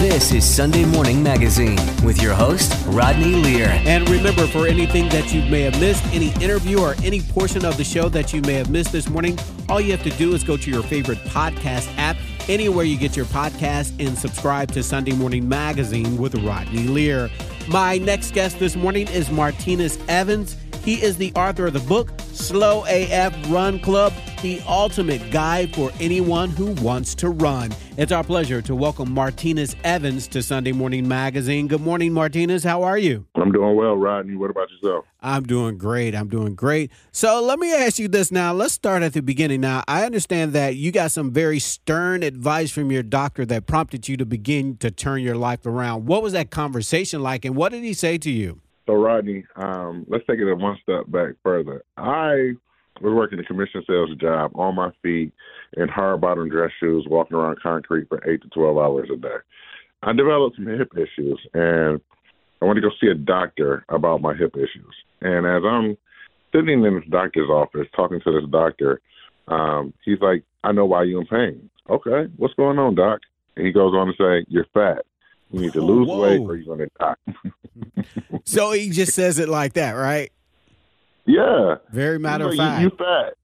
[0.00, 3.66] This is Sunday Morning Magazine with your host, Rodney Lear.
[3.84, 7.76] And remember, for anything that you may have missed, any interview or any portion of
[7.76, 10.42] the show that you may have missed this morning, all you have to do is
[10.42, 12.16] go to your favorite podcast app,
[12.48, 17.28] anywhere you get your podcast, and subscribe to Sunday Morning Magazine with Rodney Lear.
[17.68, 20.56] My next guest this morning is Martinus Evans.
[20.82, 25.90] He is the author of the book Slow AF Run Club, the ultimate guide for
[26.00, 27.70] anyone who wants to run.
[27.98, 31.68] It's our pleasure to welcome Martinus Evans to Sunday Morning Magazine.
[31.68, 32.64] Good morning, Martinus.
[32.64, 33.26] How are you?
[33.34, 34.36] I'm doing well, Rodney.
[34.36, 35.04] What about yourself?
[35.20, 36.14] I'm doing great.
[36.14, 36.90] I'm doing great.
[37.12, 38.54] So let me ask you this now.
[38.54, 39.60] Let's start at the beginning.
[39.60, 44.08] Now, I understand that you got some very stern advice from your doctor that prompted
[44.08, 46.06] you to begin to turn your life around.
[46.06, 48.60] What was that conversation like, and what did he say to you?
[48.86, 51.84] So, Rodney, um, let's take it one step back further.
[51.96, 52.54] I
[53.00, 55.32] was working a commission sales job on my feet
[55.76, 59.36] in hard bottom dress shoes, walking around concrete for eight to 12 hours a day.
[60.02, 62.00] I developed some hip issues, and
[62.60, 64.94] I went to go see a doctor about my hip issues.
[65.20, 65.96] And as I'm
[66.52, 69.00] sitting in this doctor's office talking to this doctor,
[69.48, 71.70] um, he's like, I know why you're in pain.
[71.88, 73.20] Okay, what's going on, doc?
[73.56, 75.04] And he goes on to say, You're fat.
[75.50, 76.20] You need to lose Whoa.
[76.20, 78.04] weight or you're going to die.
[78.44, 80.32] So he just says it like that, right?
[81.26, 81.76] Yeah.
[81.92, 82.80] Very matter of like, fact.
[82.82, 83.34] You, you fat.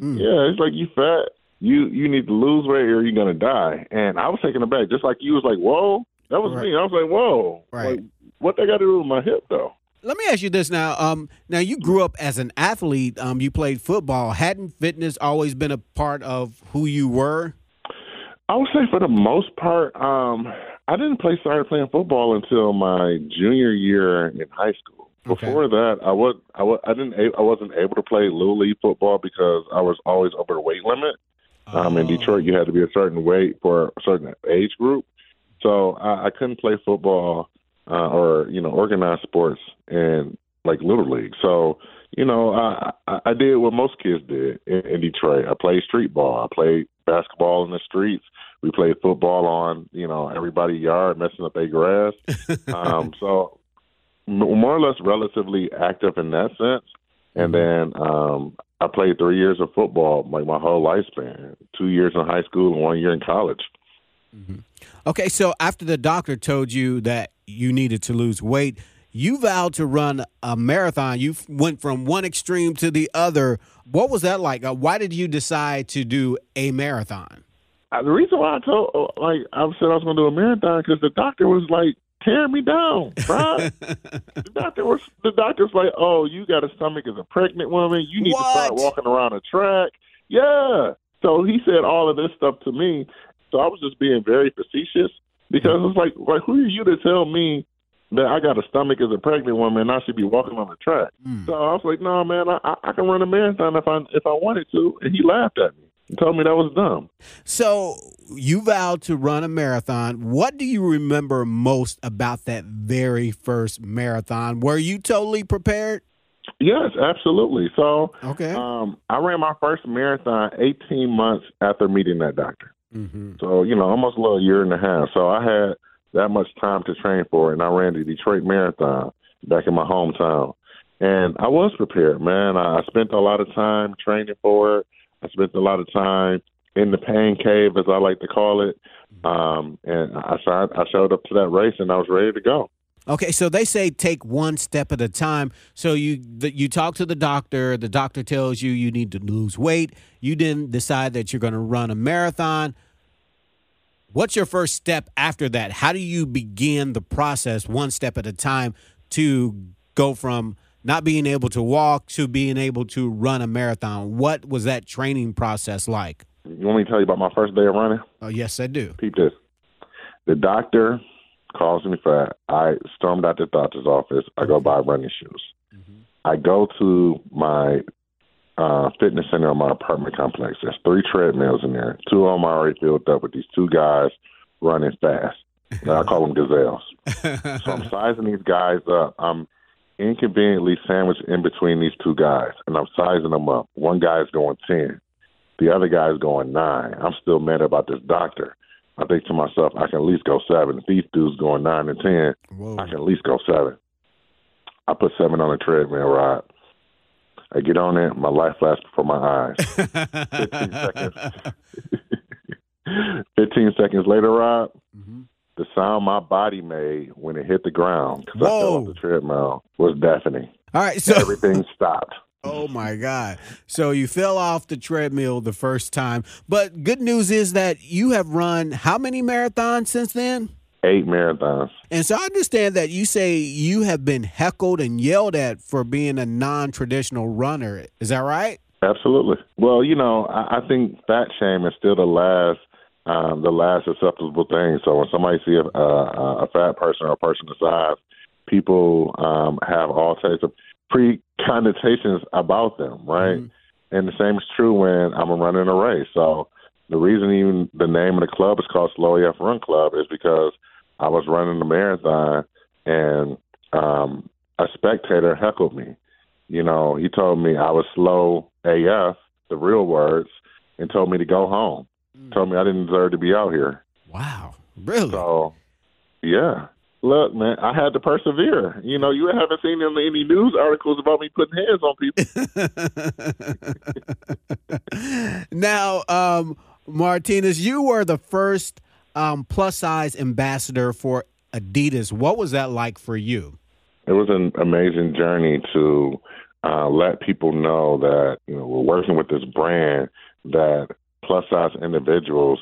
[0.00, 0.18] Mm.
[0.18, 1.32] Yeah, it's like you fat.
[1.60, 3.86] You you need to lose weight or you're gonna die.
[3.90, 6.04] And I was taken aback, just like you was like, whoa.
[6.30, 6.66] That was Right.
[6.66, 6.76] me.
[6.76, 7.64] I was like, whoa.
[7.72, 7.98] Right.
[7.98, 8.00] Like,
[8.38, 9.72] what they got to do with my hip though?
[10.02, 10.96] Let me ask you this now.
[10.98, 13.18] Um, now you grew up as an athlete.
[13.18, 14.32] Um, you played football.
[14.32, 17.54] Hadn't fitness always been a part of who you were?
[18.48, 20.46] I would say for the most part, um,
[20.88, 24.99] I didn't play started playing football until my junior year in high school.
[25.28, 25.46] Okay.
[25.46, 28.78] Before that, I was I was I didn't I wasn't able to play little league
[28.80, 31.16] football because I was always over the weight limit.
[31.66, 32.08] Um, in Oh.
[32.08, 35.04] Detroit, you had to be a certain weight for a certain age group,
[35.60, 37.48] so I, I couldn't play football
[37.88, 41.34] uh, or you know organized sports in like little league.
[41.42, 41.78] So
[42.16, 45.44] you know, I, I did what most kids did in, in Detroit.
[45.46, 46.42] I played street ball.
[46.50, 48.24] I played basketball in the streets.
[48.62, 52.14] We played football on you know everybody's yard, messing up their grass.
[52.74, 53.59] um, so
[54.26, 56.84] more or less relatively active in that sense.
[57.34, 61.56] And then um, I played three years of football, like my whole lifespan.
[61.76, 63.60] Two years in high school and one year in college.
[65.06, 68.78] Okay, so after the doctor told you that you needed to lose weight,
[69.10, 71.18] you vowed to run a marathon.
[71.18, 73.58] You went from one extreme to the other.
[73.90, 74.64] What was that like?
[74.64, 77.42] Uh, why did you decide to do a marathon?
[77.90, 80.26] Uh, the reason why I told, uh, like, I said I was going to do
[80.26, 83.56] a marathon because the doctor was like tearing me down, bro.
[83.80, 88.06] the doctor was, the doctor's like, "Oh, you got a stomach as a pregnant woman.
[88.08, 89.92] You need to start walking around a track."
[90.28, 90.92] Yeah.
[91.22, 93.06] So he said all of this stuff to me.
[93.50, 95.10] So I was just being very facetious
[95.50, 97.66] because it's like, like, who are you to tell me
[98.12, 100.68] that I got a stomach as a pregnant woman and I should be walking on
[100.68, 101.12] the track?
[101.26, 101.46] Mm.
[101.46, 104.26] So I was like, no, man, I, I can run a marathon if I if
[104.26, 104.98] I wanted to.
[105.02, 107.08] And he laughed at me told me that was dumb.
[107.44, 107.96] So
[108.34, 110.30] you vowed to run a marathon.
[110.30, 114.60] What do you remember most about that very first marathon?
[114.60, 116.02] Were you totally prepared?
[116.58, 117.70] Yes, absolutely.
[117.76, 118.52] So Okay.
[118.52, 122.74] um, I ran my first marathon 18 months after meeting that doctor.
[122.92, 125.08] hmm So, you know, almost a little year and a half.
[125.14, 125.74] So I had
[126.12, 127.54] that much time to train for it.
[127.54, 129.12] And I ran the Detroit Marathon
[129.46, 130.54] back in my hometown.
[131.00, 132.56] And I was prepared, man.
[132.56, 134.86] I spent a lot of time training for it.
[135.22, 136.42] I spent a lot of time
[136.76, 138.78] in the pain cave, as I like to call it.
[139.24, 142.40] Um, and I, signed, I showed up to that race and I was ready to
[142.40, 142.70] go.
[143.08, 145.50] Okay, so they say take one step at a time.
[145.74, 147.76] So you the, you talk to the doctor.
[147.76, 149.94] The doctor tells you you need to lose weight.
[150.20, 152.74] You then decide that you're going to run a marathon.
[154.12, 155.72] What's your first step after that?
[155.72, 158.74] How do you begin the process one step at a time
[159.10, 159.56] to
[159.94, 164.16] go from not being able to walk to being able to run a marathon?
[164.16, 166.24] What was that training process like?
[166.44, 168.00] You want me to tell you about my first day of running?
[168.22, 168.94] Oh, yes, I do.
[168.98, 169.32] Peep this.
[170.26, 171.00] The doctor
[171.56, 172.36] calls me fat.
[172.48, 174.24] I stormed out the doctor's office.
[174.38, 175.42] I go buy running shoes.
[176.24, 177.80] I go to my
[178.58, 180.58] uh, fitness center in my apartment complex.
[180.62, 181.98] There's three treadmills in there.
[182.10, 184.10] Two of them are already filled up with these two guys
[184.60, 185.38] running fast.
[185.72, 186.82] I call them gazelles.
[187.64, 189.14] So I'm sizing these guys up.
[189.18, 189.48] I'm
[190.00, 193.68] inconveniently sandwiched in between these two guys, and I'm sizing them up.
[193.74, 195.00] One guy's going 10.
[195.58, 196.94] The other guy's going 9.
[196.94, 198.56] I'm still mad about this doctor.
[198.98, 200.78] I think to myself, I can at least go 7.
[200.78, 202.76] If these dudes going 9 and 10, Whoa.
[202.78, 203.76] I can at least go 7.
[204.88, 206.42] I put 7 on the treadmill ride.
[207.52, 209.56] I get on it, my life flashes before my eyes.
[210.30, 211.14] 15 seconds.
[213.36, 215.24] 15 seconds later, Rob, Mhm.
[215.60, 218.94] The sound my body made when it hit the ground because I fell off the
[218.94, 220.48] treadmill was deafening.
[220.72, 222.14] All right, so everything stopped.
[222.42, 223.38] Oh my God.
[223.66, 226.24] So you fell off the treadmill the first time.
[226.48, 230.48] But good news is that you have run how many marathons since then?
[230.82, 231.68] Eight marathons.
[231.90, 235.84] And so I understand that you say you have been heckled and yelled at for
[235.84, 237.84] being a non traditional runner.
[238.00, 238.58] Is that right?
[238.82, 239.36] Absolutely.
[239.58, 242.60] Well, you know, I, I think fat shame is still the last
[243.06, 244.78] um, the last acceptable thing.
[244.84, 247.96] So when somebody see a, a, a fat person or a person the size,
[248.46, 250.52] people um, have all types of
[250.90, 253.38] pre-connotations about them, right?
[253.38, 253.96] Mm-hmm.
[253.96, 256.08] And the same is true when I'm running a race.
[256.14, 256.48] So
[256.88, 260.06] the reason even the name of the club is called Slow AF Run Club is
[260.10, 260.52] because
[260.98, 262.44] I was running a marathon
[262.86, 263.36] and
[263.72, 265.96] um, a spectator heckled me.
[266.48, 269.16] You know, he told me I was slow AF,
[269.48, 270.28] the real words,
[270.78, 271.86] and told me to go home.
[272.20, 272.32] Mm.
[272.32, 273.82] Told me I didn't deserve to be out here.
[274.12, 275.10] Wow, really?
[275.10, 275.54] So,
[276.22, 276.66] yeah.
[277.02, 278.78] Look, man, I had to persevere.
[278.84, 282.26] You know, you haven't seen any news articles about me putting hands on people.
[285.52, 288.82] now, um, Martinus, you were the first
[289.14, 291.24] um, plus size ambassador for
[291.54, 292.12] Adidas.
[292.12, 293.58] What was that like for you?
[294.06, 296.20] It was an amazing journey to
[296.64, 300.10] uh, let people know that you know we're working with this brand
[300.44, 300.88] that
[301.30, 302.58] plus size individuals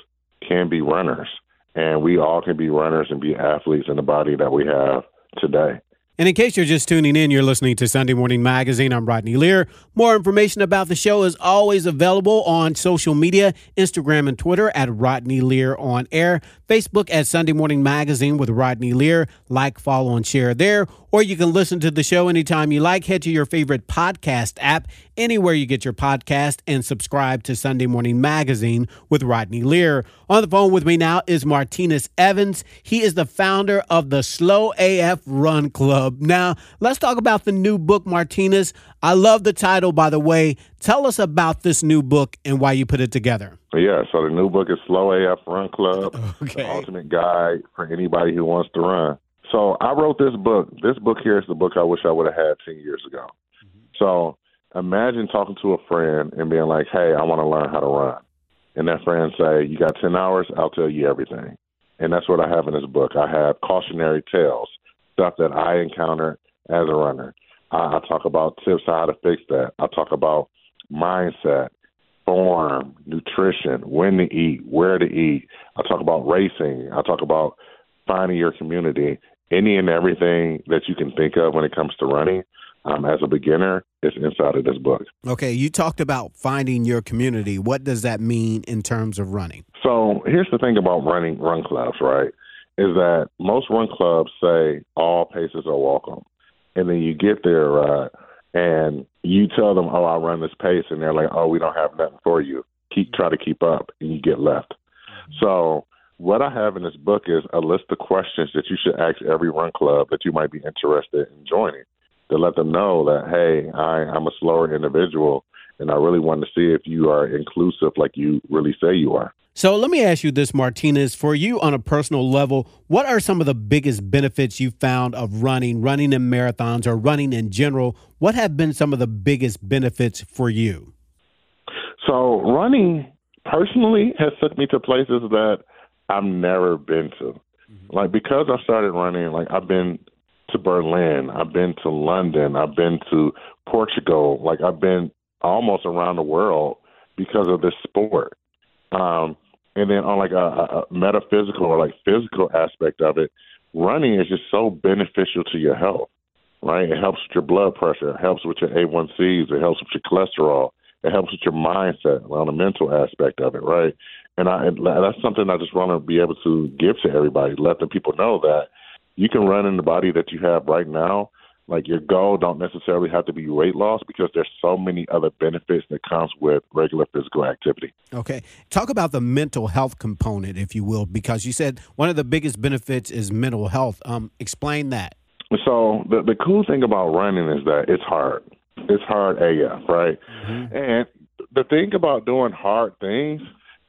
[0.46, 1.28] can be runners,
[1.74, 5.04] and we all can be runners and be athletes in the body that we have
[5.38, 5.80] today.
[6.18, 8.92] And in case you're just tuning in, you're listening to Sunday Morning Magazine.
[8.92, 9.68] I'm Rodney Lear.
[9.94, 14.92] More information about the show is always available on social media Instagram and Twitter at
[14.92, 19.28] Rodney Lear on air, Facebook at Sunday Morning Magazine with Rodney Lear.
[19.48, 20.88] Like, follow, and share there.
[21.10, 23.06] Or you can listen to the show anytime you like.
[23.06, 27.86] Head to your favorite podcast app, anywhere you get your podcast, and subscribe to Sunday
[27.86, 30.04] Morning Magazine with Rodney Lear.
[30.28, 32.62] On the phone with me now is Martinus Evans.
[32.82, 36.20] He is the founder of the Slow AF Run Club.
[36.20, 38.74] Now, let's talk about the new book, Martinus.
[39.02, 40.56] I love the title, by the way.
[40.80, 43.58] Tell us about this new book and why you put it together.
[43.72, 46.62] Yeah, so the new book is Slow AF Run Club, okay.
[46.62, 49.18] the ultimate guide for anybody who wants to run.
[49.50, 50.70] So I wrote this book.
[50.82, 53.26] This book here is the book I wish I would have had 10 years ago.
[53.64, 53.78] Mm-hmm.
[53.98, 54.36] So
[54.74, 57.86] imagine talking to a friend and being like, hey, I want to learn how to
[57.86, 58.22] run.
[58.76, 61.56] And that friend say, you got 10 hours, I'll tell you everything.
[61.98, 63.12] And that's what I have in this book.
[63.16, 64.68] I have cautionary tales,
[65.14, 67.34] stuff that I encountered as a runner.
[67.72, 69.72] I, I talk about tips on how to fix that.
[69.78, 70.48] I talk about
[70.92, 71.70] mindset,
[72.24, 75.48] form, nutrition, when to eat, where to eat.
[75.76, 76.90] I talk about racing.
[76.92, 77.56] I talk about
[78.06, 79.18] finding your community.
[79.50, 82.42] Any and everything that you can think of when it comes to running
[82.84, 85.02] um, as a beginner is inside of this book.
[85.26, 87.58] Okay, you talked about finding your community.
[87.58, 89.64] What does that mean in terms of running?
[89.82, 92.28] So here's the thing about running run clubs, right?
[92.76, 96.24] Is that most run clubs say all paces are welcome,
[96.76, 98.10] and then you get there, right?
[98.54, 101.76] and you tell them, "Oh, I'll run this pace," and they're like, "Oh, we don't
[101.76, 102.64] have nothing for you.
[102.94, 104.74] Keep try to keep up," and you get left.
[105.40, 105.84] So
[106.18, 109.22] what I have in this book is a list of questions that you should ask
[109.22, 111.84] every run club that you might be interested in joining
[112.30, 115.44] to let them know that hey, I, I'm a slower individual
[115.78, 119.14] and I really want to see if you are inclusive like you really say you
[119.14, 119.32] are.
[119.54, 121.14] So let me ask you this, Martinus.
[121.14, 125.14] For you on a personal level, what are some of the biggest benefits you found
[125.14, 127.96] of running, running in marathons or running in general?
[128.18, 130.94] What have been some of the biggest benefits for you?
[132.06, 133.12] So running
[133.44, 135.58] personally has took me to places that
[136.08, 137.24] I've never been to.
[137.70, 137.96] Mm-hmm.
[137.96, 139.98] Like because I started running, like I've been
[140.50, 143.32] to Berlin, I've been to London, I've been to
[143.68, 145.10] Portugal, like I've been
[145.42, 146.78] almost around the world
[147.16, 148.36] because of this sport.
[148.92, 149.36] Um,
[149.76, 153.30] and then on like a, a metaphysical or like physical aspect of it,
[153.74, 156.08] running is just so beneficial to your health,
[156.62, 156.90] right?
[156.90, 160.02] It helps with your blood pressure, it helps with your A1Cs, it helps with your
[160.02, 160.70] cholesterol,
[161.04, 163.94] it helps with your mindset on the mental aspect of it, right?
[164.38, 167.54] And I and that's something I just want to be able to give to everybody,
[167.58, 168.68] let the people know that
[169.16, 171.30] you can run in the body that you have right now
[171.68, 175.30] like your goal don't necessarily have to be weight loss because there's so many other
[175.38, 177.92] benefits that comes with regular physical activity.
[178.12, 178.42] Okay.
[178.70, 182.24] Talk about the mental health component, if you will, because you said one of the
[182.24, 184.02] biggest benefits is mental health.
[184.06, 185.14] Um, explain that.
[185.64, 188.42] So the the cool thing about running is that it's hard.
[188.76, 190.18] It's hard AF, right?
[190.46, 190.76] Mm-hmm.
[190.76, 191.06] And
[191.54, 193.42] the thing about doing hard things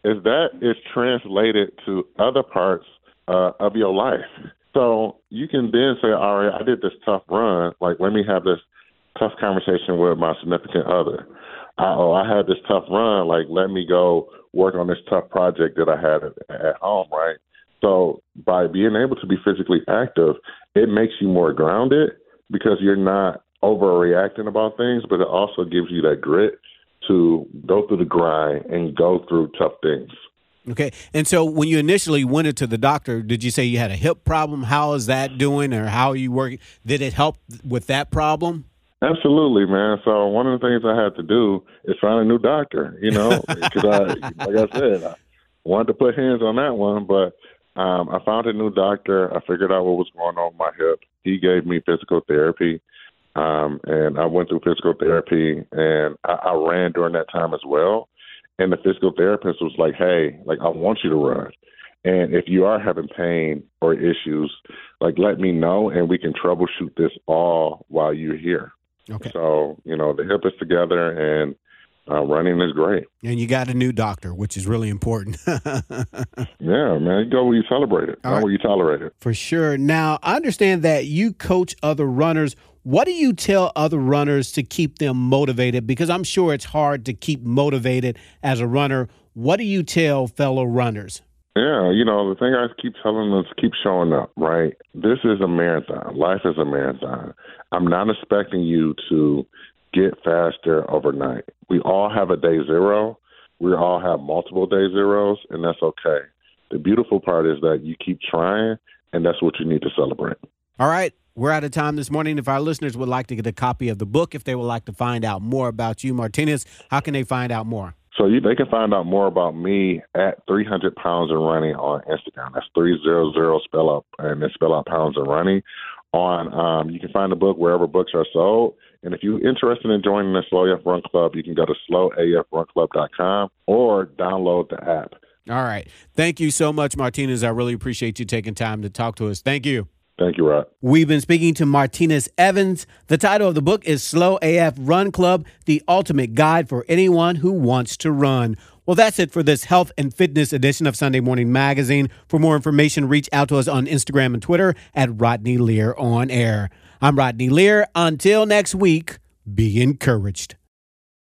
[0.04, 2.86] is that is translated to other parts
[3.28, 4.26] uh, of your life.
[4.74, 7.74] So you can then say, all right, I did this tough run.
[7.82, 8.60] Like, let me have this
[9.18, 11.28] tough conversation with my significant other.
[11.78, 13.28] I, oh, I had this tough run.
[13.28, 17.08] Like, let me go work on this tough project that I had at, at home,
[17.12, 17.38] right?
[17.82, 20.36] So by being able to be physically active,
[20.76, 22.12] it makes you more grounded
[22.52, 26.54] because you're not overreacting about things, but it also gives you that grit
[27.10, 30.10] to go through the grind and go through tough things.
[30.70, 30.92] Okay.
[31.14, 33.96] And so when you initially went into the doctor, did you say you had a
[33.96, 34.64] hip problem?
[34.64, 36.60] How is that doing or how are you working?
[36.86, 38.66] Did it help with that problem?
[39.02, 40.00] Absolutely, man.
[40.04, 43.12] So one of the things I had to do is find a new doctor, you
[43.12, 44.00] know, because I,
[44.46, 45.16] like I said, I
[45.64, 47.34] wanted to put hands on that one, but
[47.80, 49.34] um, I found a new doctor.
[49.36, 51.00] I figured out what was going on with my hip.
[51.24, 52.82] He gave me physical therapy.
[53.40, 57.62] Um, and I went through physical therapy and I, I ran during that time as
[57.66, 58.10] well.
[58.58, 61.52] And the physical therapist was like, Hey, like I want you to run.
[62.04, 64.54] And if you are having pain or issues,
[65.00, 68.74] like let me know and we can troubleshoot this all while you're here.
[69.10, 69.32] Okay.
[69.32, 71.56] So, you know, the hip is together and
[72.10, 73.06] uh, running is great.
[73.24, 75.38] And you got a new doctor, which is really important.
[75.48, 77.26] yeah, man.
[77.26, 78.44] You go where you celebrate it, not right.
[78.44, 79.14] where you tolerate it.
[79.20, 79.78] For sure.
[79.78, 82.56] Now, I understand that you coach other runners.
[82.84, 85.86] What do you tell other runners to keep them motivated?
[85.86, 89.10] Because I'm sure it's hard to keep motivated as a runner.
[89.34, 91.22] What do you tell fellow runners?
[91.58, 94.74] Yeah, you know, the thing I keep telling them is keep showing up, right?
[94.94, 96.16] This is a marathon.
[96.16, 97.34] Life is a marathon.
[97.74, 99.46] I'm not expecting you to
[99.94, 101.44] get faster overnight.
[101.70, 103.20] We all have a day zero.
[103.60, 106.20] We all have multiple day zeros, and that's okay.
[106.72, 108.78] The beautiful part is that you keep trying,
[109.12, 110.38] and that's what you need to celebrate.
[110.80, 111.14] All right.
[111.40, 112.38] We're out of time this morning.
[112.38, 114.66] If our listeners would like to get a copy of the book, if they would
[114.66, 117.96] like to find out more about you, Martinus, how can they find out more?
[118.18, 122.02] So you, they can find out more about me at 300 pounds and running on
[122.02, 122.54] Instagram.
[122.54, 125.62] That's 300 spell out and then spell out pounds and running.
[126.12, 128.76] On um, you can find the book wherever books are sold.
[129.04, 131.74] And if you're interested in joining the Slow AF Run Club, you can go to
[131.90, 135.14] slowafrunclub.com or download the app.
[135.50, 135.88] All right.
[136.16, 137.44] Thank you so much, Martinus.
[137.44, 139.42] I really appreciate you taking time to talk to us.
[139.42, 139.88] Thank you.
[140.20, 140.66] Thank you, Rod.
[140.82, 142.86] We've been speaking to Martinus Evans.
[143.08, 147.38] The title of the book is Slow AF Run Club, the ultimate guide for anyone
[147.38, 148.58] who wants to run.
[148.86, 152.10] Well, that's it for this health and fitness edition of Sunday Morning Magazine.
[152.28, 156.30] For more information, reach out to us on Instagram and Twitter at Rodney Lear On
[156.30, 156.70] Air.
[157.02, 157.88] I'm Rodney Lear.
[157.96, 159.20] Until next week,
[159.54, 160.56] be encouraged.